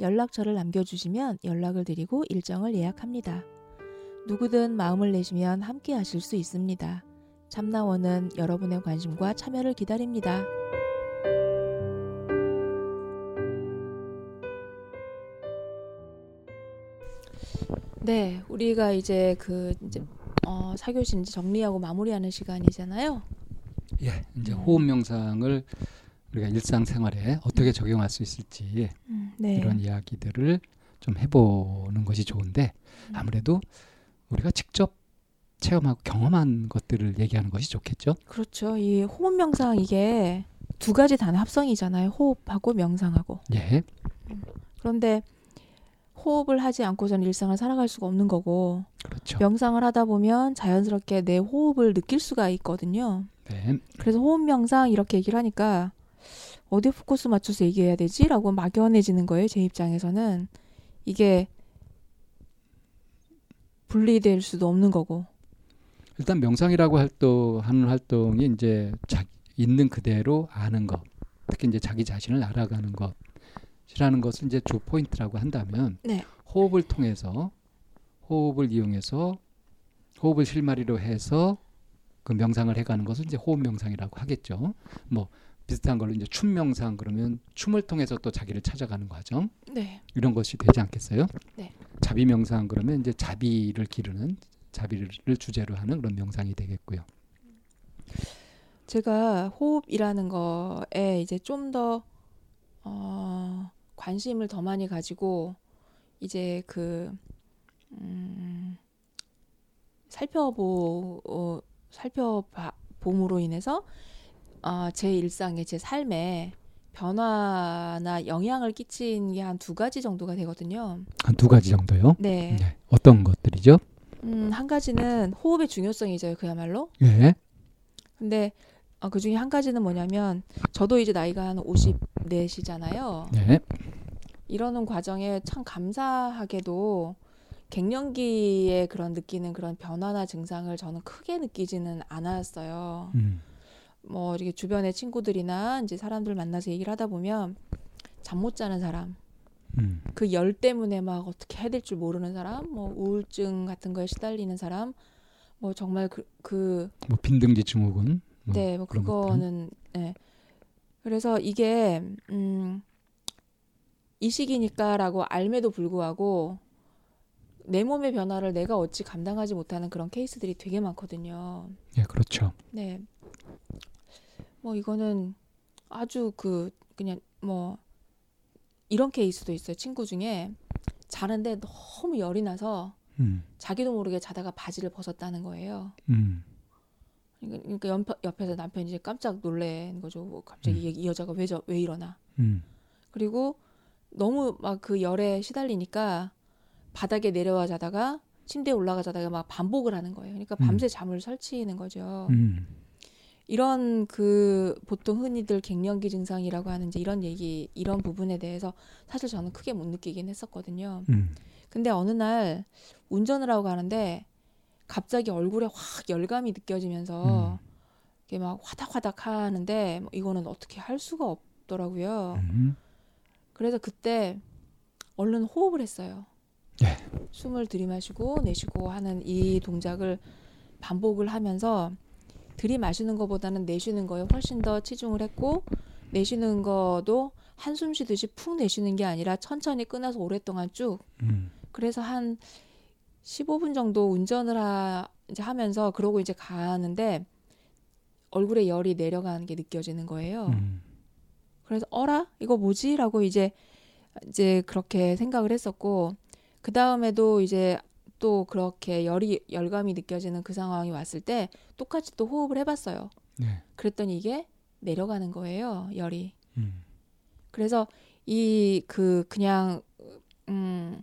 [0.00, 3.44] 연락처를 남겨주시면 연락을 드리고 일정을 예약합니다.
[4.28, 7.04] 누구든 마음을 내시면 함께 하실 수 있습니다.
[7.48, 10.44] 참나원은 여러분의 관심과 참여를 기다립니다.
[18.02, 20.00] 네, 우리가 이제 그 이제
[20.46, 23.22] 어, 사교시 이제 정리하고 마무리하는 시간이잖아요.
[24.02, 24.58] 예, 이제 음.
[24.58, 25.64] 호흡 명상을
[26.32, 29.56] 우리가 일상생활에 어떻게 적용할 수 있을지 음, 네.
[29.56, 30.60] 이런 이야기들을
[31.00, 32.72] 좀 해보는 것이 좋은데
[33.10, 33.16] 음.
[33.16, 33.60] 아무래도
[34.30, 34.94] 우리가 직접
[35.60, 38.14] 체험하고 경험한 것들을 얘기하는 것이 좋겠죠.
[38.26, 38.76] 그렇죠.
[38.76, 40.44] 이 호흡 명상 이게
[40.78, 42.10] 두 가지 단어 합성이잖아요.
[42.10, 43.40] 호흡하고 명상하고.
[43.54, 43.82] 예,
[44.80, 45.22] 그런데
[46.24, 49.38] 호흡을 하지 않고서는 일상을 살아갈 수가 없는 거고 그렇죠.
[49.38, 53.24] 명상을 하다 보면 자연스럽게 내 호흡을 느낄 수가 있거든요.
[53.48, 55.92] 네, 그래서 호흡 명상 이렇게 얘기를 하니까
[56.70, 59.48] 어디에 포커스 맞춰서 얘기해야 되지라고 막연해지는 거예요.
[59.48, 60.48] 제 입장에서는
[61.04, 61.48] 이게
[63.88, 65.24] 분리될 수도 없는 거고.
[66.18, 69.24] 일단 명상이라고 활동 하는 활동이 이제 자,
[69.56, 71.00] 있는 그대로 아는 것,
[71.46, 72.92] 특히 이제 자기 자신을 알아가는
[73.86, 76.24] 것이라는 것을 이제 주 포인트라고 한다면 네.
[76.54, 77.50] 호흡을 통해서
[78.28, 79.38] 호흡을 이용해서
[80.22, 81.56] 호흡을 실마리로 해서
[82.24, 84.74] 그 명상을 해가는 것을 이제 호흡 명상이라고 하겠죠.
[85.08, 85.28] 뭐
[85.68, 90.00] 비슷한 걸로 이제 춤 명상 그러면 춤을 통해서 또 자기를 찾아가는 과정 네.
[90.14, 91.26] 이런 것이 되지 않겠어요?
[91.56, 91.74] 네.
[92.00, 94.38] 자비 명상 그러면 이제 자비를 기르는
[94.72, 97.04] 자비를 주제로 하는 그런 명상이 되겠고요.
[98.86, 102.02] 제가 호흡이라는 거에 이제 좀더
[102.84, 105.54] 어, 관심을 더 많이 가지고
[106.20, 107.14] 이제 그
[107.92, 108.78] 음,
[110.08, 111.60] 살펴보 어,
[111.90, 113.84] 살펴봄으로 인해서
[114.62, 116.52] 어, 제 일상에 제 삶에
[116.92, 120.98] 변화나 영향을 끼친 게 한 두 가지 정도가 되거든요.
[121.24, 122.16] 한 두 가지 정도요.
[122.18, 122.56] 네.
[122.58, 122.76] 네.
[122.90, 123.78] 어떤 것들이죠?
[124.24, 126.90] 음, 한 가지는 호흡의 중요성이죠, 그야말로.
[127.02, 127.34] 예.
[128.18, 128.50] 근데
[129.00, 130.42] 어, 그 중에 한 가지는 뭐냐면
[130.72, 133.30] 저도 이제 나이가 한 54시잖아요.
[133.32, 133.60] 네.
[134.48, 137.14] 이러는 과정에 참 감사하게도
[137.70, 143.12] 갱년기에 그런 느끼는 그런 변화나 증상을 저는 크게 느끼지는 않았어요.
[143.14, 143.40] 음.
[144.02, 147.56] 뭐 이렇게 주변의 친구들이나 이제 사람들 만나서 얘기를 하다 보면
[148.22, 149.16] 잠 못 자는 사람,
[149.78, 150.02] 음.
[150.14, 154.92] 그열 때문에 막 어떻게 해야 될 줄 모르는 사람, 뭐 우울증 같은 거에 시달리는 사람,
[155.58, 158.20] 뭐 정말 그, 그 뭐 빈등지 증후군.
[158.44, 158.86] 뭐 네, 뭐.
[158.86, 160.14] 그거는 네.
[161.02, 162.82] 그래서 이게 음,
[164.20, 166.58] 이 시기니까라고 알매도 불구하고
[167.64, 171.68] 내 몸의 변화를 내가 어찌 감당하지 못하는 그런 케이스들이 되게 많거든요.
[171.98, 172.52] 예, 그렇죠.
[172.70, 173.00] 네.
[174.60, 175.34] 뭐 이거는
[175.88, 177.78] 아주 그 그냥 뭐
[178.88, 179.76] 이런 케이스도 있어요.
[179.76, 180.54] 친구 중에
[181.08, 183.42] 자는데 너무 열이 나서 음.
[183.58, 185.92] 자기도 모르게 자다가 바지를 벗었다는 거예요.
[186.08, 186.44] 음.
[187.40, 190.24] 그러니까 옆, 옆에서 남편이 이제 깜짝 놀란 거죠.
[190.24, 192.16] 뭐 갑자기 이, 이 여자가 왜, 저, 왜 이러나.
[192.38, 192.62] 음.
[193.10, 193.56] 그리고
[194.10, 196.32] 너무 막 그 열에 시달리니까
[196.92, 200.32] 바닥에 내려와 자다가 침대에 올라가 자다가 막 반복을 하는 거예요.
[200.32, 202.26] 그러니까 밤새 잠을 설치는 거죠.
[203.48, 203.52] 음.
[203.52, 208.74] 이런 그 보통 흔히들 갱년기 증상이라고 하는 이제 이런 얘기 이런 부분에 대해서
[209.08, 211.02] 사실 저는 크게 못 느끼긴 했었거든요.
[211.08, 211.34] 음.
[211.70, 212.64] 근데 어느 날
[213.08, 214.24] 운전을 하고 가는데
[214.86, 217.68] 갑자기 얼굴에 확 열감이 느껴지면서 음.
[218.26, 222.34] 이게 막 화닥화닥 하는데 뭐 이거는 어떻게 할 수가 없더라고요.
[222.38, 222.76] 음.
[223.52, 224.40] 그래서 그때
[225.16, 226.24] 얼른 호흡을 했어요.
[226.84, 226.96] 예.
[227.32, 230.18] 숨을 들이마시고 내쉬고 하는 이 동작을
[230.80, 231.92] 반복을 하면서
[232.58, 235.62] 들이마시는 것보다는 내쉬는 거에 훨씬 더 치중을 했고
[236.10, 241.50] 내쉬는 거도 한숨 쉬듯이 푹 내쉬는 게 아니라 천천히 끊어서 오랫동안 쭉 음.
[241.72, 242.36] 그래서 한
[243.24, 247.24] 15분 정도 운전을 하, 이제 하면서 그러고 이제 가는데
[248.30, 250.46] 얼굴에 열이 내려가는 게 느껴지는 거예요.
[250.46, 250.82] 음.
[251.64, 253.52] 그래서 어라 이거 뭐지라고 이제
[254.26, 256.16] 이제 그렇게 생각을 했었고
[256.60, 257.78] 그 다음에도 이제
[258.18, 263.10] 또 그렇게 열이 열감이 느껴지는 그 상황이 왔을 때 똑같이 또 호흡을 해봤어요.
[263.38, 263.62] 네.
[263.76, 264.46] 그랬더니 이게
[264.80, 266.32] 내려가는 거예요 열이.
[266.56, 266.82] 음.
[267.50, 267.86] 그래서
[268.26, 269.80] 이 그 그냥
[270.48, 271.00] 음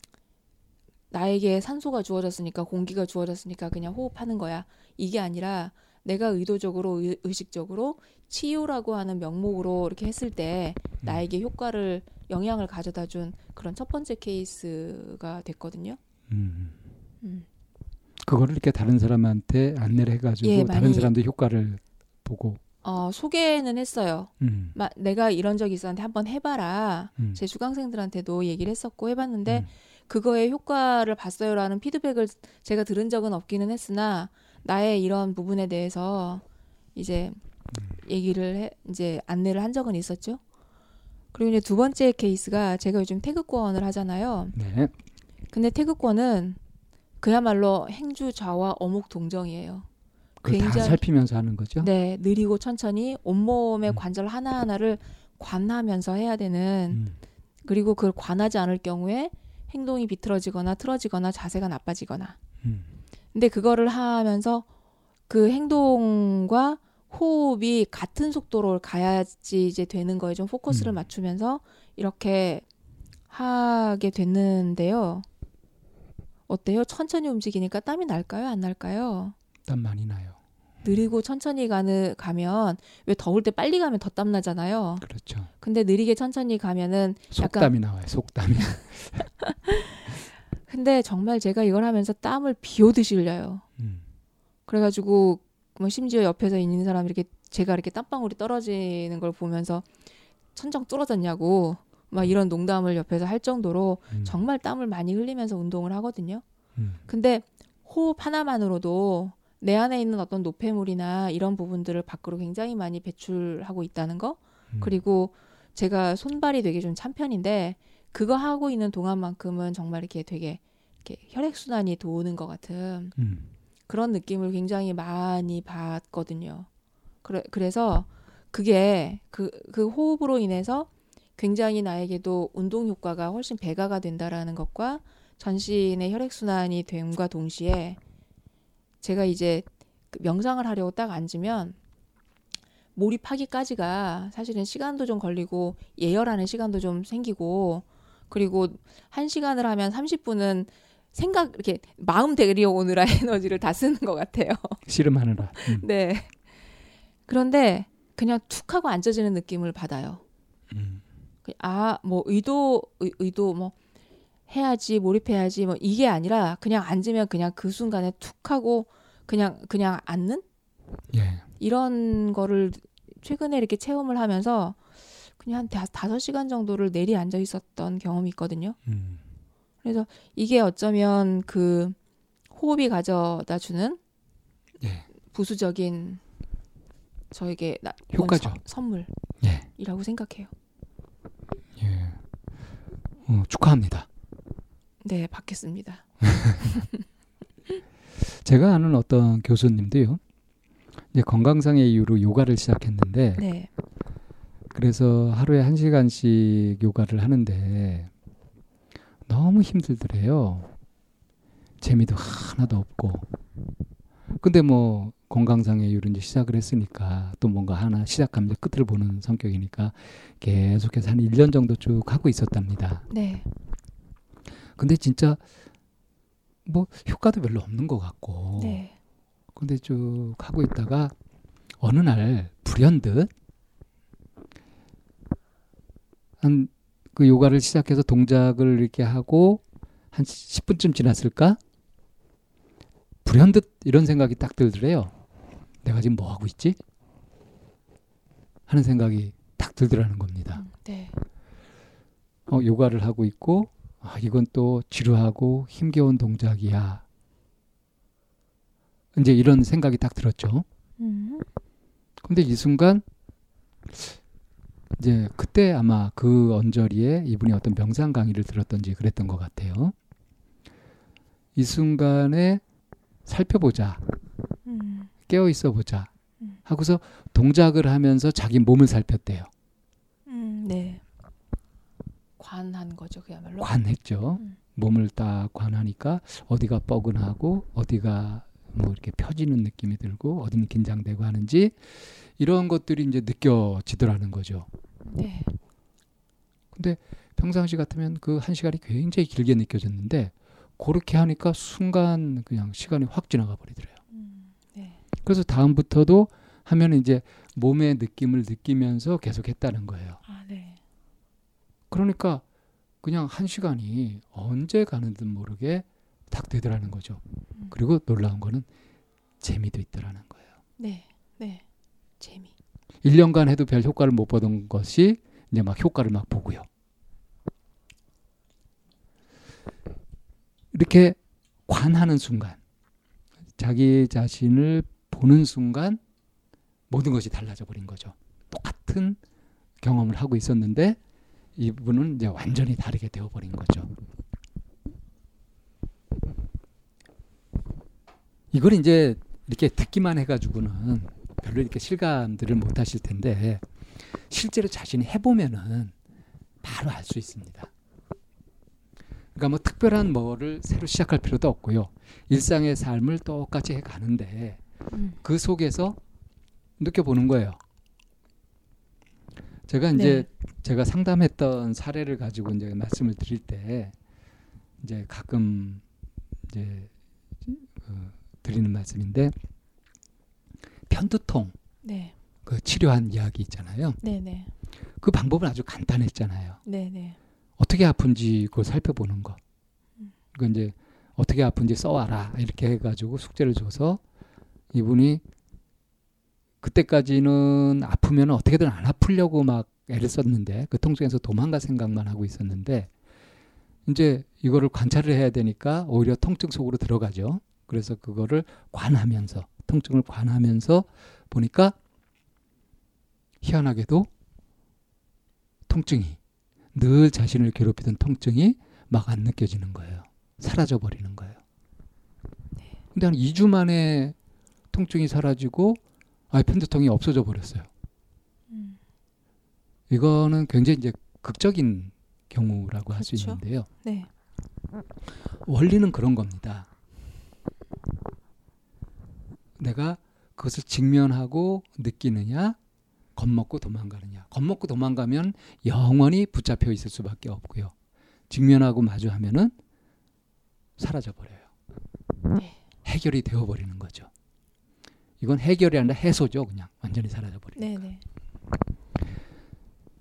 [1.10, 4.66] 나에게 산소가 주어졌으니까 공기가 주어졌으니까 그냥 호흡하는 거야.
[4.98, 5.72] 이게 아니라
[6.04, 11.06] 내가 의도적으로 의, 의식적으로 치유라고 하는 명목으로 이렇게 했을 때 음.
[11.06, 15.98] 나에게 효과를 영향을 가져다 준 그런 첫 번째 케이스가 됐거든요.
[16.32, 16.74] 음.
[17.25, 17.45] 음.
[18.25, 21.77] 그거를 이렇게 다른 사람한테 안내를 해가지고 예, 다른 사람도 효과를
[22.24, 22.56] 보고.
[22.83, 24.27] 어, 소개는 했어요.
[24.42, 24.72] 음.
[24.75, 27.12] 마, 내가 이런 적이 있었는데 한번 해봐라.
[27.19, 27.33] 음.
[27.36, 29.66] 제 수강생들한테도 얘기를 했었고 해봤는데 음.
[30.07, 32.27] 그거에 효과를 봤어요라는 피드백을
[32.63, 34.30] 제가 들은 적은 없기는 했으나
[34.63, 36.42] 나의 이런 부분에 대해서
[36.94, 37.31] 이제
[37.80, 37.89] 음.
[38.10, 40.39] 얘기를 해, 이제 안내를 한 적은 있었죠.
[41.31, 44.50] 그리고 이제 두 번째 케이스가 제가 요즘 태극권을 하잖아요.
[44.56, 44.88] 네.
[45.51, 46.56] 근데 태극권은
[47.25, 49.81] 그야말로 행주 좌와 어묵 동정이에요.
[50.44, 51.83] 그걸 다 굉장히- 살피면서 하는 거죠.
[51.83, 53.95] 네, 느리고 천천히 온몸의 음.
[53.95, 55.00] 관절 하나 하나를
[55.39, 57.16] 관하면서 해야 되는 음.
[57.66, 59.31] 그리고 그걸 관하지 않을 경우에
[59.72, 62.38] 행동이 비틀어지거나 틀어지거나 자세가 나빠지거나.
[62.66, 62.86] 음.
[63.33, 64.63] 근데 그거를 하면서
[65.27, 66.77] 그 행동과
[67.19, 70.94] 호흡이 같은 속도로 가야지 이제 되는 거에 좀 포커스를 음.
[70.94, 71.60] 맞추면서
[71.95, 72.62] 이렇게
[73.27, 75.24] 하게 됐는데요.
[76.48, 76.84] 어때요?
[76.86, 78.48] 천천히 움직이니까 땀이 날까요?
[78.48, 79.34] 안 날까요?
[79.66, 80.34] 땀 많이 나요.
[80.88, 82.78] 느리고 천천히 가는 가면
[83.08, 84.98] 왜 더울 때 빨리 가면 더 땀 나잖아요.
[85.02, 85.44] 그렇죠.
[85.60, 88.04] 근데 느리게 천천히 가면은 약간 속담이 나와요.
[88.08, 88.56] 속담이.
[90.68, 93.62] 근데 정말 제가 이걸 하면서 땀을 비 오듯이 흘려요.
[93.80, 94.02] 음.
[94.66, 95.40] 그래가지고
[95.80, 99.84] 뭐 심지어 옆에서 있는 사람 이렇게 제가 이렇게 땀방울이 떨어지는 걸 보면서
[100.54, 101.78] 천정 뚫어졌냐고
[102.16, 104.24] 막 이런 농담을 옆에서 할 정도로 음.
[104.26, 106.42] 정말 땀을 많이 흘리면서 운동을 하거든요.
[106.78, 106.96] 음.
[107.06, 107.42] 근데
[107.86, 114.38] 호흡 하나만으로도 내 안에 있는 어떤 노폐물이나 이런 부분들을 밖으로 굉장히 많이 배출하고 있다는 거.
[114.74, 114.80] 음.
[114.82, 115.34] 그리고
[115.76, 117.76] 제가 손발이 되게 좀 찬 편인데
[118.12, 120.60] 그거 하고 있는 동안만큼은 정말 이렇게 되게
[121.04, 123.50] 이렇게 혈액 순환이 도는 것 같은 음.
[123.88, 126.66] 그런 느낌을 굉장히 많이 받거든요.
[127.22, 128.06] 그래, 그래서
[128.52, 130.88] 그게 그, 그 호흡으로 인해서
[131.38, 135.02] 굉장히 나에게도 운동 효과가 훨씬 배가가 된다라는 것과
[135.38, 137.98] 전신의 혈액순환이 됨과 동시에
[139.02, 139.62] 제가 이제
[140.10, 141.74] 그 명상을 하려고 딱 앉으면
[142.96, 147.84] 몰입하기까지가 사실은 시간도 좀 걸리고 예열하는 시간도 좀 생기고
[148.30, 148.68] 그리고
[149.10, 150.66] 한 시간을 하면 30분은
[151.12, 154.50] 생각 이렇게 마음 데려오느라 에너지를 다 쓰는 것 같아요.
[154.88, 155.52] 씨름하느라.
[155.70, 155.82] 음.
[155.84, 156.16] 네.
[157.26, 157.86] 그런데
[158.16, 160.25] 그냥 툭 하고 앉아지는 느낌을 받아요.
[161.54, 161.54] 음.
[161.60, 163.72] 아, 뭐 의도 의, 의도 뭐
[164.56, 168.86] 해야지 몰입해야지 뭐 이게 아니라 그냥 앉으면 그냥 그 순간에 툭 하고
[169.26, 170.42] 그냥 그냥 앉는
[171.16, 171.42] 예.
[171.60, 172.72] 이런 거를
[173.22, 174.76] 최근에 이렇게 체험을 하면서
[175.38, 178.76] 그냥 한 다- 다섯 시간 정도를 내리 앉아 있었던 경험이 있거든요.
[178.88, 179.20] 음.
[179.82, 180.06] 그래서
[180.36, 181.92] 이게 어쩌면 그
[182.62, 183.98] 호흡이 가져다 주는
[184.84, 185.06] 예.
[185.34, 186.20] 부수적인
[187.32, 188.50] 저에게 나, 온 효과죠.
[188.50, 189.08] 서- 선물이라고
[189.46, 190.04] 예.
[190.04, 190.48] 생각해요.
[191.84, 192.12] 예.
[193.28, 194.08] 어, 축하합니다.
[195.06, 196.06] 네, 받겠습니다.
[198.44, 200.20] 제가 아는 어떤 교수님도요.
[201.14, 203.70] 이제 건강상의 이유로 요가를 시작했는데 네,
[204.70, 208.10] 그래서 하루에 한 시간씩 요가를 하는데
[209.28, 210.70] 너무 힘들더래요.
[211.80, 213.14] 재미도 하나도 없고.
[214.42, 215.12] 근데 뭐
[215.82, 219.92] 이유로 이제 시작을 했으니까 또 뭔가 하나 시작하면 끝을 보는 성격이니까
[220.39, 223.04] 계속해서 한 1년 정도 쭉 하고 있었답니다.
[223.12, 223.44] 네,
[224.77, 225.36] 근데 진짜
[226.65, 228.60] 뭐 효과도 별로 없는 것 같고.
[228.63, 228.98] 네,
[229.54, 231.10] 근데 쭉 하고 있다가
[231.80, 233.30] 어느 날 불현듯
[236.38, 236.75] 한
[237.15, 239.63] 그 요가를 시작해서 동작을 이렇게 하고
[240.12, 241.58] 한 10분쯤 지났을까?
[243.24, 245.10] 불현듯 이런 생각이 딱 들더래요.
[245.86, 246.75] 내가 지금 뭐 하고 있지?
[248.65, 250.60] 하는 생각이 딱 들더라는 겁니다.
[250.60, 251.10] 음, 네,
[252.51, 257.06] 어, 요가를 하고 있고 아, 이건 또 지루하고 힘겨운 동작이야.
[259.18, 260.65] 이제 이런 생각이 딱 들었죠.
[261.00, 261.39] 음,
[262.24, 263.01] 근데 이 순간
[265.00, 269.94] 이제 그때 아마 그 언저리에 이분이 어떤 명상 강의를 들었던지 그랬던 것 같아요.
[271.56, 272.60] 이 순간에
[273.24, 273.98] 살펴보자,
[275.36, 276.08] 음, 깨어 있어 보자
[276.42, 276.58] 음.
[276.63, 277.00] 하고서
[277.34, 279.44] 동작을 하면서 자기 몸을 살폈대요.
[280.27, 281.01] 음, 네.
[282.38, 283.62] 관한 거죠, 그야말로.
[283.62, 284.38] 관했죠.
[284.39, 284.56] 음.
[284.75, 291.72] 몸을 딱 관하니까 어디가 뻐근하고 어디가 뭐 이렇게 펴지는 느낌이 들고 어디는 긴장되고 하는지
[292.38, 294.65] 이런 것들이 이제 느껴지더라는 거죠.
[295.06, 295.42] 네,
[296.72, 296.98] 근데
[297.38, 300.32] 평상시 같으면 그 한 시간이 굉장히 길게 느껴졌는데
[300.77, 303.95] 그렇게 하니까 순간 그냥 시간이 확 지나가 버리더래요.
[305.25, 306.27] 그래서 다음부터도
[306.63, 307.22] 하면 이제
[307.55, 310.20] 몸의 느낌을 느끼면서 계속 했다는 거예요.
[310.27, 310.75] 아, 네.
[311.89, 312.41] 그러니까
[313.01, 315.84] 그냥 한 시간이 언제 가는 듯 모르게
[316.29, 317.22] 딱 되더라는 거죠.
[317.55, 317.67] 음.
[317.70, 318.63] 그리고 놀라운 거는
[319.39, 320.48] 재미도 있더라는 거예요.
[320.77, 321.08] 네.
[321.38, 321.62] 네.
[322.20, 322.53] 재미.
[323.03, 326.63] 1년간 해도 별 효과를 못 보던 것이 이제 막 효과를 막 보고요.
[330.74, 331.13] 이렇게
[331.67, 332.58] 관하는 순간,
[333.58, 334.84] 자기 자신을
[335.15, 335.98] 보는 순간
[336.89, 338.13] 모든 것이 달라져 버린 거죠.
[338.50, 339.15] 똑같은
[339.81, 340.95] 경험을 하고 있었는데
[341.57, 343.88] 이분은 이제 완전히 다르게 되어 버린 거죠.
[348.51, 349.15] 이걸 이제
[349.48, 351.01] 이렇게 듣기만 해가지고는
[351.43, 353.60] 별로 이렇게 실감들을 못 하실 텐데
[354.29, 355.91] 실제로 자신이 해보면은
[356.62, 357.72] 바로 알 수 있습니다.
[359.34, 361.89] 그러니까 뭐 특별한 뭐를 새로 시작할 필요도 없고요.
[362.29, 364.57] 일상의 삶을 똑같이 해 가는데
[364.94, 365.13] 음.
[365.22, 365.96] 그 속에서
[366.80, 367.51] 느껴보는 거예요.
[369.68, 370.30] 제가 이제
[370.63, 373.92] 제가 상담했던 사례를 가지고 이제 말씀을 드릴 때
[374.84, 375.82] 이제 가끔
[376.48, 376.88] 이제
[377.46, 378.12] 그
[378.44, 379.32] 드리는 말씀인데
[380.89, 381.51] 편두통
[381.82, 382.13] 네.
[382.44, 383.94] 그 치료한 이야기 있잖아요.
[384.01, 384.46] 네, 네.
[385.01, 386.56] 그 방법은 아주 간단했잖아요.
[386.65, 387.15] 네, 네.
[387.58, 389.36] 어떻게 아픈지 그걸 살펴보는 거.
[390.00, 390.13] 음.
[390.38, 390.72] 그 이제
[391.15, 394.00] 어떻게 아픈지 써와라 이렇게 해가지고 숙제를 줘서
[394.75, 395.20] 이분이
[396.60, 402.89] 그때까지는 아프면 어떻게든 안 아프려고 막 애를 썼는데 그 통증에서 도망갈 생각만 하고 있었는데
[403.88, 407.39] 이제 이거를 관찰을 해야 되니까 오히려 통증 속으로 들어가죠.
[407.67, 410.84] 그래서 그거를 관하면서 통증을 관하면서
[411.29, 411.74] 보니까
[413.41, 414.05] 희한하게도
[415.67, 416.17] 통증이
[416.75, 418.55] 늘 자신을 괴롭히던 통증이
[418.88, 420.03] 막 안 느껴지는 거예요.
[420.39, 421.34] 사라져 버리는 거예요.
[422.94, 424.13] 근데 한 2주 만에
[424.75, 425.75] 통증이 사라지고
[426.29, 427.63] 아예 편두통이 없어져 버렸어요.
[428.50, 428.77] 음.
[429.89, 430.91] 이거는 굉장히 이제
[431.22, 431.91] 극적인
[432.27, 433.15] 경우라고 할 수.
[433.15, 433.65] 있는데요.
[433.86, 434.05] 네.
[435.48, 436.67] 원리는 그런 겁니다.
[439.60, 439.98] 내가
[440.36, 442.55] 그것을 직면하고 느끼느냐,
[443.15, 444.25] 겁먹고 도망가느냐.
[444.29, 445.34] 겁먹고 도망가면
[445.65, 447.72] 영원히 붙잡혀 있을 수밖에 없고요.
[448.27, 449.51] 직면하고 마주하면은
[450.75, 451.39] 사라져 버려요.
[452.39, 452.58] 네.
[452.86, 454.10] 해결이 되어 버리는 거죠.
[455.25, 457.39] 이건 해결이 아니라 해소죠, 그냥 완전히 사라져.
[457.58, 458.00] 네, 네.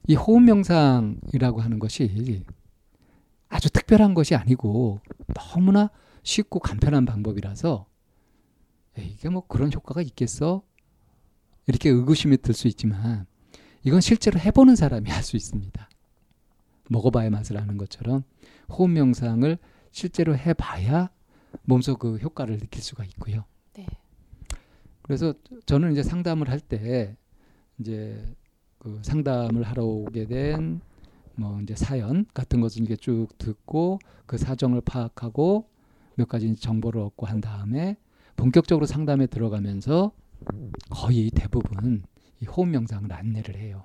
[0.07, 2.45] 이 호흡 명상이라고 하는 것이
[3.49, 5.00] 아주 특별한 것이 아니고
[5.35, 5.90] 너무나
[6.23, 7.87] 쉽고 간편한 방법이라서
[8.99, 10.62] 이게 뭐 그런 효과가 있겠어?
[11.66, 13.25] 이렇게 의구심이 들 수 있지만
[13.83, 15.88] 이건 실제로 해보는 사람이 할 수 있습니다.
[16.90, 18.25] 먹어봐야 맛을 아는 것처럼
[18.69, 19.57] 호흡 명상을
[19.90, 21.09] 실제로 해봐야
[21.62, 23.47] 몸속 그 효과를 느낄 수가 있고요.
[25.05, 25.09] 네.
[25.09, 25.35] 그래서
[25.67, 27.17] 저는 이제 상담을 할 때
[27.79, 28.25] 이제
[28.79, 30.81] 그 상담을 하러 오게 된
[31.37, 35.69] 뭐 이제 사연 같은 것을 이렇게 쭉 듣고 그 사정을 파악하고
[36.17, 37.97] 몇 가지 정보를 얻고 한 다음에
[38.37, 40.13] 본격적으로 상담에 들어가면서
[40.91, 42.05] 거의 대부분
[42.41, 43.85] 이 호흡 명상을 안내를 해요.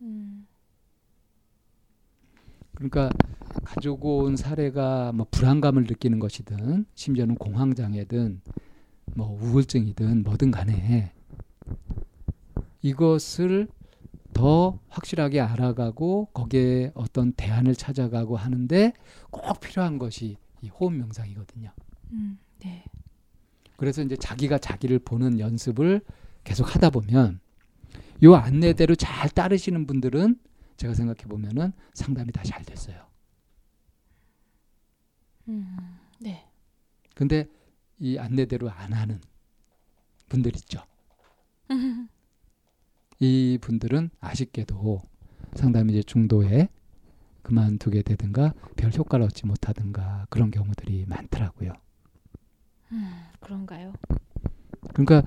[0.00, 0.46] 음.
[2.74, 3.10] 그러니까
[3.64, 8.40] 가지고 온 사례가 뭐 불안감을 느끼는 것이든 심지어는 공황 장애든
[9.16, 11.10] 뭐 우울증이든 뭐든 간에
[12.82, 13.68] 이것을
[14.34, 18.92] 더 확실하게 알아가고 거기에 어떤 대안을 찾아가고 하는데
[19.30, 21.72] 꼭 필요한 것이 이 호흡 명상이거든요.
[22.12, 22.38] 음.
[22.60, 22.84] 네.
[23.76, 26.02] 그래서 이제 자기가 자기를 보는 연습을
[26.44, 27.40] 계속 하다 보면
[28.22, 30.38] 요 안내대로 잘 따르시는 분들은
[30.76, 33.06] 제가 생각해 보면은 상담이 다 잘 됐어요.
[35.48, 35.76] 음.
[36.20, 36.46] 네.
[37.14, 37.48] 근데
[37.98, 39.20] 이 안내대로 안 하는
[40.28, 40.82] 분들 있죠.
[43.18, 45.00] 이 분들은 아쉽게도
[45.54, 46.68] 상담이 이제 중도에
[47.42, 51.72] 그만두게 되든가 별 효과를 얻지 못하든가 그런 경우들이 많더라고요.
[52.92, 53.12] 음.
[53.40, 53.94] 그런가요?
[54.92, 55.22] 그러니까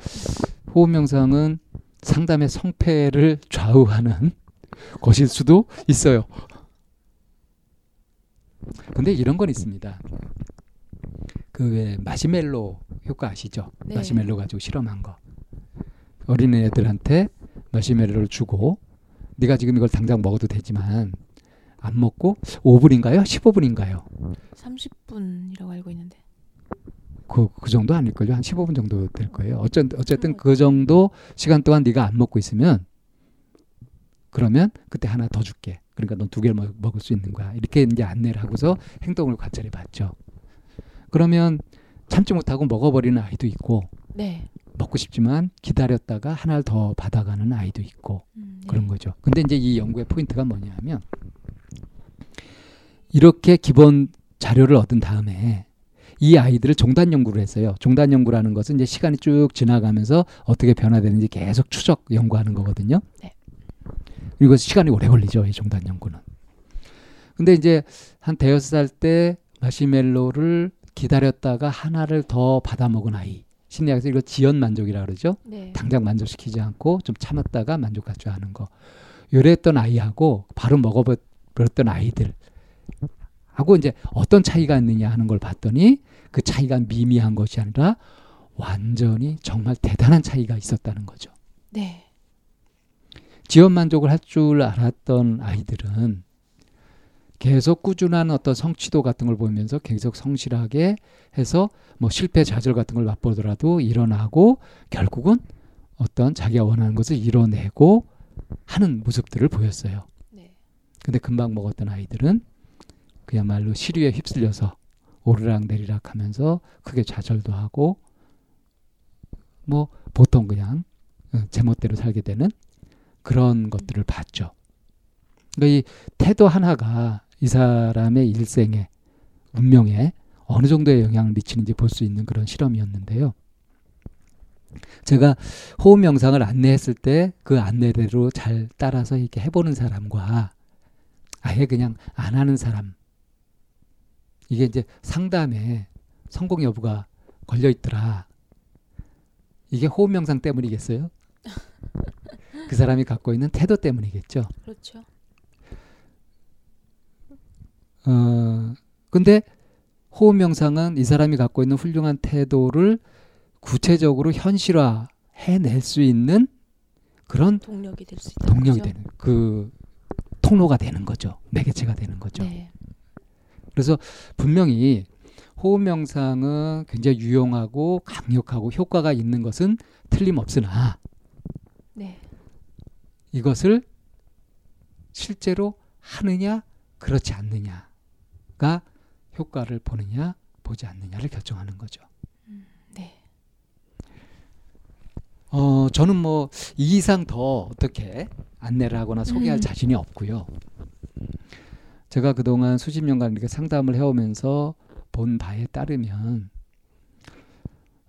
[0.73, 1.59] 호흡 명상은
[2.01, 4.31] 상담의 성패를 좌우하는
[5.01, 6.25] 것일 수도 있어요.
[8.93, 9.99] 근데 이런 건 있습니다.
[11.59, 13.69] 그 왜 마시멜로 효과 아시죠?
[13.85, 13.95] 네.
[13.95, 15.17] 마시멜로 가지고 실험한 거.
[16.25, 17.27] 어린애들한테
[17.73, 18.77] 마시멜로를 주고
[19.35, 21.11] 네가 지금 이걸 당장 먹어도 되지만
[21.81, 23.23] 안 먹고 5분인가요?
[23.23, 24.05] 15분인가요?
[24.55, 26.17] 30분이라고 알고 있는데.
[27.27, 28.33] 그, 그 정도 아닐걸요?
[28.33, 29.57] 한 15분 정도 될 거예요.
[29.57, 32.85] 어쨌든, 어쨌든 그 정도 시간 동안 네가 안 먹고 있으면
[34.29, 35.81] 그러면 그때 하나 더 줄게.
[35.93, 37.51] 그러니까 넌 두 개를 먹, 먹을 수 있는 거야.
[37.53, 40.13] 이렇게 이제 안내를 하고서 행동을 관찰해 봤죠.
[41.11, 41.59] 그러면
[42.07, 44.49] 참지 못하고 먹어버리는 아이도 있고 네.
[44.77, 48.67] 먹고 싶지만 기다렸다가 하나를 더 받아가는 아이도 있고 음, 네.
[48.67, 49.13] 그런 거죠.
[49.21, 51.01] 근데 이제 이 연구의 포인트가 뭐냐면
[53.11, 54.07] 이렇게 기본
[54.39, 55.65] 자료를 얻은 다음에
[56.21, 57.75] 이 아이들을 종단 연구를 했어요.
[57.79, 62.99] 종단 연구라는 것은 이제 시간이 쭉 지나가면서 어떻게 변화되는지 계속 추적 연구하는 거거든요.
[63.21, 63.33] 네.
[64.37, 65.45] 그리고 시간이 오래 걸리죠.
[65.45, 66.19] 이 종단 연구는.
[67.35, 67.83] 근데 이제
[68.19, 73.45] 한 대여섯 살 때 마시멜로를 기다렸다가 하나를 더 받아 먹은 아이.
[73.69, 75.37] 심리학에서 이거 지연 만족이라 그러죠.
[75.45, 75.71] 네.
[75.73, 78.67] 당장 만족시키지 않고 좀 참았다가 만족할 줄 아는 거.
[79.31, 82.33] 요랬던 아이하고 바로 먹어버렸던 아이들
[83.47, 86.01] 하고 이제 어떤 차이가 있느냐 하는 걸 봤더니
[86.31, 87.95] 그 차이가 미미한 것이 아니라
[88.55, 91.31] 완전히 정말 대단한 차이가 있었다는 거죠.
[91.69, 92.07] 네.
[93.47, 96.23] 지연 만족을 할 줄 알았던 아이들은
[97.39, 100.97] 계속 꾸준한 어떤 성취도 같은 걸 보면서 계속 성실하게
[101.37, 105.39] 해서 뭐 실패 좌절 같은 걸 맛보더라도 일어나고 결국은
[105.95, 108.05] 어떤 자기가 원하는 것을 이뤄내고
[108.65, 110.05] 하는 모습들을 보였어요.
[110.31, 110.53] 네.
[111.03, 112.41] 근데 금방 먹었던 아이들은
[113.25, 114.75] 그야말로 시류에 휩쓸려서
[115.23, 117.99] 오르락 내리락 하면서 크게 좌절도 하고
[119.65, 120.83] 뭐 보통 그냥
[121.33, 122.49] 어, 제멋대로 살게 되는
[123.21, 124.51] 그런 것들을 봤죠.
[125.55, 125.83] 그러니까 이
[126.17, 128.89] 태도 하나가 이 사람의 일생에
[129.53, 130.13] 운명에
[130.45, 133.33] 어느 정도의 영향을 미치는지 볼 수 있는 그런 실험이었는데요.
[135.03, 135.35] 제가
[135.83, 140.51] 호흡 명상을 안내했을 때 그 안내대로 잘 따라서 이렇게 해보는 사람과
[141.41, 142.93] 아예 그냥 안 하는 사람
[144.49, 145.87] 이게 이제 상담에
[146.29, 147.07] 성공 여부가
[147.47, 148.27] 걸려 있더라.
[149.71, 151.09] 이게 호흡 명상 때문이겠어요?
[152.69, 154.43] 그 사람이 갖고 있는 태도 때문이겠죠.
[154.63, 155.03] 그렇죠.
[158.05, 158.73] 어,
[159.09, 159.41] 근데
[160.11, 162.99] 호흡 명상은 이 사람이 갖고 있는 훌륭한 태도를
[163.59, 166.47] 구체적으로 현실화 해낼 수 있는
[167.27, 168.47] 그런 동력이 될 수 있다.
[168.47, 169.71] 동력이 되는 그
[170.41, 171.37] 통로가 되는 거죠.
[171.51, 172.43] 매개체가 되는 거죠.
[172.43, 172.71] 네.
[173.73, 173.97] 그래서
[174.35, 175.05] 분명히
[175.61, 179.77] 호흡 명상은 굉장히 유용하고 강력하고 효과가 있는 것은
[180.09, 180.97] 틀림없으나
[181.93, 182.17] 네.
[183.31, 183.83] 이것을
[185.13, 186.63] 실제로 하느냐
[186.97, 187.88] 그렇지 않느냐
[188.59, 188.81] 가
[189.39, 192.01] 효과를 보느냐 보지 않느냐를 결정하는 거죠.
[192.93, 193.13] 네.
[195.49, 198.27] 어 저는 뭐 이 이상 더 어떻게
[198.59, 199.61] 안내를 하거나 소개할 음.
[199.61, 200.45] 자신이 없고요.
[202.09, 204.75] 제가 그동안 수십 년간 이렇게 상담을 해오면서
[205.11, 206.49] 본 바에 따르면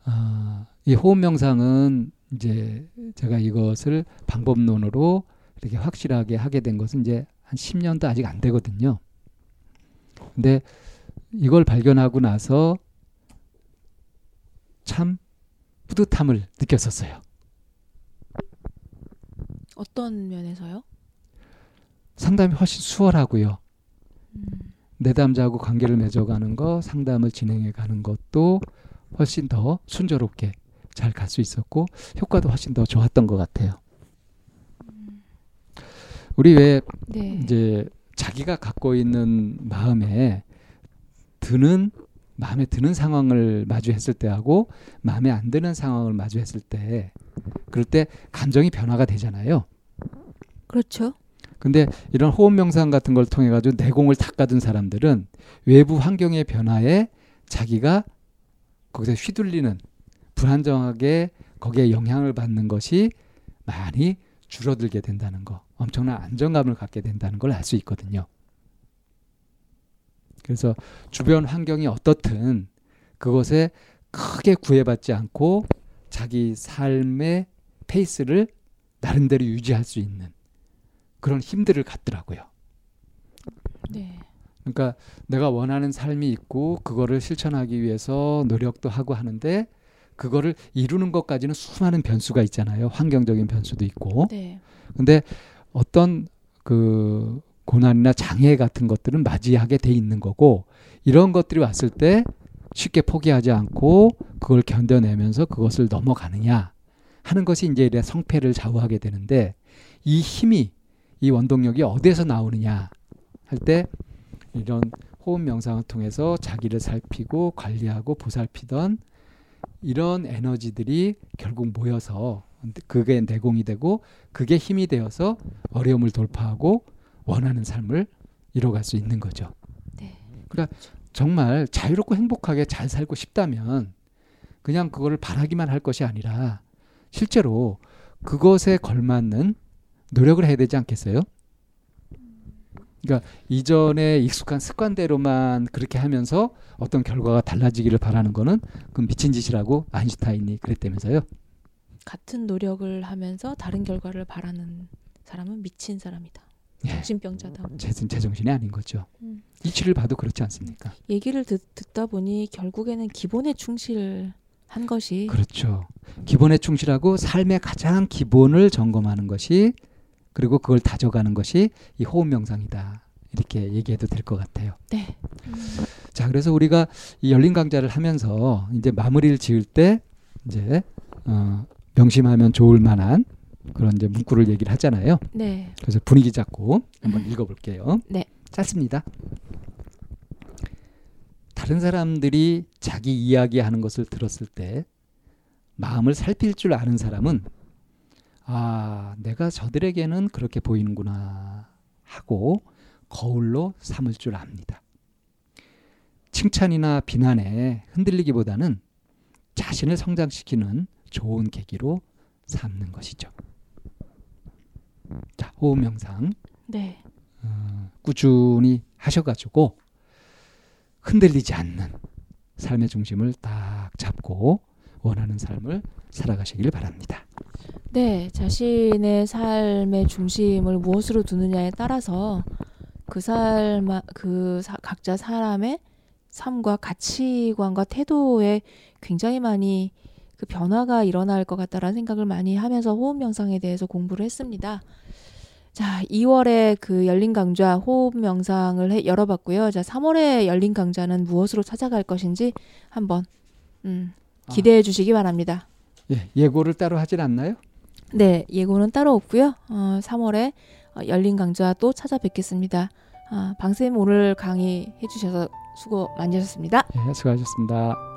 [0.06, 5.24] 어, 이 호흡 명상은 이제 제가 이것을 방법론으로
[5.62, 8.98] 이렇게 확실하게 하게 된 것은 이제 한 10년도 아직 안 되거든요.
[10.40, 10.62] 근데
[11.32, 12.78] 이걸 발견하고 나서
[14.84, 15.18] 참
[15.86, 17.20] 뿌듯함을 느꼈었어요.
[19.76, 20.82] 어떤 면에서요?
[22.16, 23.58] 상담이 훨씬 수월하고요.
[24.36, 24.42] 음.
[24.96, 28.60] 내담자하고 관계를 맺어가는 거, 상담을 진행해 가는 것도
[29.18, 30.52] 훨씬 더 순조롭게
[30.94, 31.86] 잘 갈 수 있었고
[32.20, 33.72] 효과도 훨씬 더 좋았던 것 같아요.
[36.36, 37.38] 우리 왜 네.
[37.42, 37.86] 이제
[38.30, 40.44] 자기가 갖고 있는 마음에
[41.40, 41.90] 드는
[42.36, 44.68] 마음에 드는 상황을 마주했을 때하고
[45.02, 47.12] 마음에 안 드는 상황을 마주했을 때
[47.70, 49.64] 그럴 때 감정이 변화가 되잖아요.
[50.68, 51.14] 그렇죠.
[51.58, 55.26] 근데 이런 호흡 명상 같은 걸 통해 가지고 내공을 닦아둔 사람들은
[55.66, 57.08] 외부 환경의 변화에
[57.48, 58.04] 자기가
[58.92, 59.78] 거기서 휘둘리는
[60.36, 63.10] 불안정하게 거기에 영향을 받는 것이
[63.66, 64.16] 많이
[64.48, 68.26] 줄어들게 된다는 거, 엄청난 안정감을 갖게 된다는 걸 알 수 있거든요.
[70.42, 70.74] 그래서
[71.10, 72.68] 주변 환경이 어떻든
[73.18, 73.70] 그것에
[74.10, 75.66] 크게 구애받지 않고
[76.08, 77.46] 자기 삶의
[77.86, 78.48] 페이스를
[79.00, 80.32] 나름대로 유지할 수 있는
[81.20, 82.44] 그런 힘들을 갖더라고요.
[83.90, 84.18] 네.
[84.64, 84.94] 그러니까
[85.26, 89.66] 내가 원하는 삶이 있고 그거를 실천하기 위해서 노력도 하고 하는데
[90.16, 92.88] 그거를 이루는 것까지는 수많은 변수가 있잖아요.
[92.88, 94.26] 환경적인 변수도 있고.
[94.30, 94.60] 네.
[94.96, 95.22] 근데
[95.72, 96.26] 어떤
[96.64, 100.64] 그 고난이나 장애 같은 것들은 맞이하게 돼 있는 거고
[101.04, 102.24] 이런 것들이 왔을 때
[102.74, 106.72] 쉽게 포기하지 않고 그걸 견뎌내면서 그것을 넘어가느냐
[107.22, 109.54] 하는 것이 이제 이래 성패를 좌우하게 되는데
[110.04, 110.72] 이 힘이
[111.20, 112.90] 이 원동력이 어디에서 나오느냐
[113.46, 113.84] 할 때
[114.54, 114.80] 이런
[115.26, 118.98] 호흡 명상을 통해서 자기를 살피고 관리하고 보살피던
[119.82, 122.42] 이런 에너지들이 결국 모여서
[122.86, 125.36] 그게 내공이 되고 그게 힘이 되어서
[125.70, 126.84] 어려움을 돌파하고
[127.24, 128.06] 원하는 삶을
[128.54, 129.52] 이뤄갈 수 있는 거죠.
[129.96, 130.18] 네.
[130.48, 130.74] 그러니까
[131.12, 133.92] 정말 자유롭고 행복하게 잘 살고 싶다면
[134.62, 136.60] 그냥 그거를 바라기만 할 것이 아니라
[137.10, 137.78] 실제로
[138.24, 139.54] 그것에 걸맞는
[140.12, 141.20] 노력을 해야 되지 않겠어요?
[143.02, 148.60] 그러니까 이전에 익숙한 습관대로만 그렇게 하면서 어떤 결과가 달라지기를 바라는 거는
[148.92, 151.22] 그 미친 짓이라고 아인슈타인이 그랬다면서요.
[152.04, 154.88] 같은 노력을 하면서 다른 결과를 바라는
[155.24, 156.42] 사람은 미친 사람이다.
[156.86, 156.88] 예.
[156.88, 157.68] 정신병자다.
[157.76, 159.04] 제, 제정신이 아닌 거죠.
[159.22, 159.42] 음.
[159.64, 160.92] 이치를 봐도 그렇지 않습니까?
[161.10, 164.32] 얘기를 듣, 듣다 보니 결국에는 기본에 충실한
[164.88, 165.86] 것이 그렇죠.
[166.24, 169.74] 기본에 충실하고 삶의 가장 기본을 점검하는 것이
[170.32, 173.06] 그리고 그걸 다져가는 것이 이 호흡 명상이다.
[173.32, 174.72] 이렇게 얘기해도 될 것 같아요.
[174.90, 175.16] 네.
[175.46, 175.54] 음.
[176.14, 176.86] 자, 그래서 우리가
[177.20, 180.00] 이 열린 강좌를 하면서 이제 마무리를 지을 때
[180.46, 180.82] 이제
[181.26, 181.66] 어,
[182.00, 183.24] 명심하면 좋을 만한
[183.74, 185.18] 그런 이제 문구를 얘기를 하잖아요.
[185.32, 185.70] 네.
[185.82, 188.00] 그래서 분위기 잡고 한번 읽어볼게요.
[188.08, 188.24] 네.
[188.50, 189.04] 짧습니다.
[191.54, 194.86] 다른 사람들이 자기 이야기하는 것을 들었을 때
[195.76, 197.44] 마음을 살필 줄 아는 사람은
[198.46, 201.68] 아, 내가 저들에게는 그렇게 보이는구나
[202.02, 202.62] 하고
[203.10, 204.82] 거울로 삼을 줄 압니다.
[206.32, 208.80] 칭찬이나 비난에 흔들리기보다는
[209.54, 212.00] 자신을 성장시키는 좋은 계기로
[212.46, 213.30] 삼는 것이죠.
[215.36, 216.32] 자, 호흡 명상
[216.66, 217.02] 네.
[217.42, 219.76] 어, 꾸준히 하셔가지고
[221.00, 221.92] 흔들리지 않는
[222.56, 224.60] 삶의 중심을 딱 잡고
[225.02, 227.24] 원하는 삶을 살아가시길 바랍니다.
[227.90, 232.44] 네, 자신의 삶의 중심을 무엇으로 두느냐에 따라서
[233.06, 235.78] 그 삶, 그 사, 각자 사람의
[236.28, 238.60] 삶과 가치관과 태도에
[239.00, 239.90] 굉장히 많이
[240.40, 244.80] 그 변화가 일어날 것 같다라는 생각을 많이 하면서 호흡 명상에 대해서 공부를 했습니다.
[245.74, 249.70] 자, 2월에 그 열린 강좌 호흡 명상을 해, 열어봤고요.
[249.70, 252.54] 자, 3월에 열린 강좌는 무엇으로 찾아갈 것인지
[252.88, 253.24] 한번
[253.84, 254.14] 음,
[254.48, 255.68] 기대해 주시기 바랍니다.
[256.10, 257.56] 예, 예고를 따로 하진 않나요?
[258.14, 259.54] 네, 예고는 따로 없고요.
[259.68, 260.54] 어, 3월에
[260.96, 262.88] 어, 열린 강좌 또 찾아뵙겠습니다.
[263.30, 266.86] 아, 방쌤 오늘 강의 해 주셔서 수고 많으셨습니다.
[266.96, 268.09] 예, 수고하셨습니다.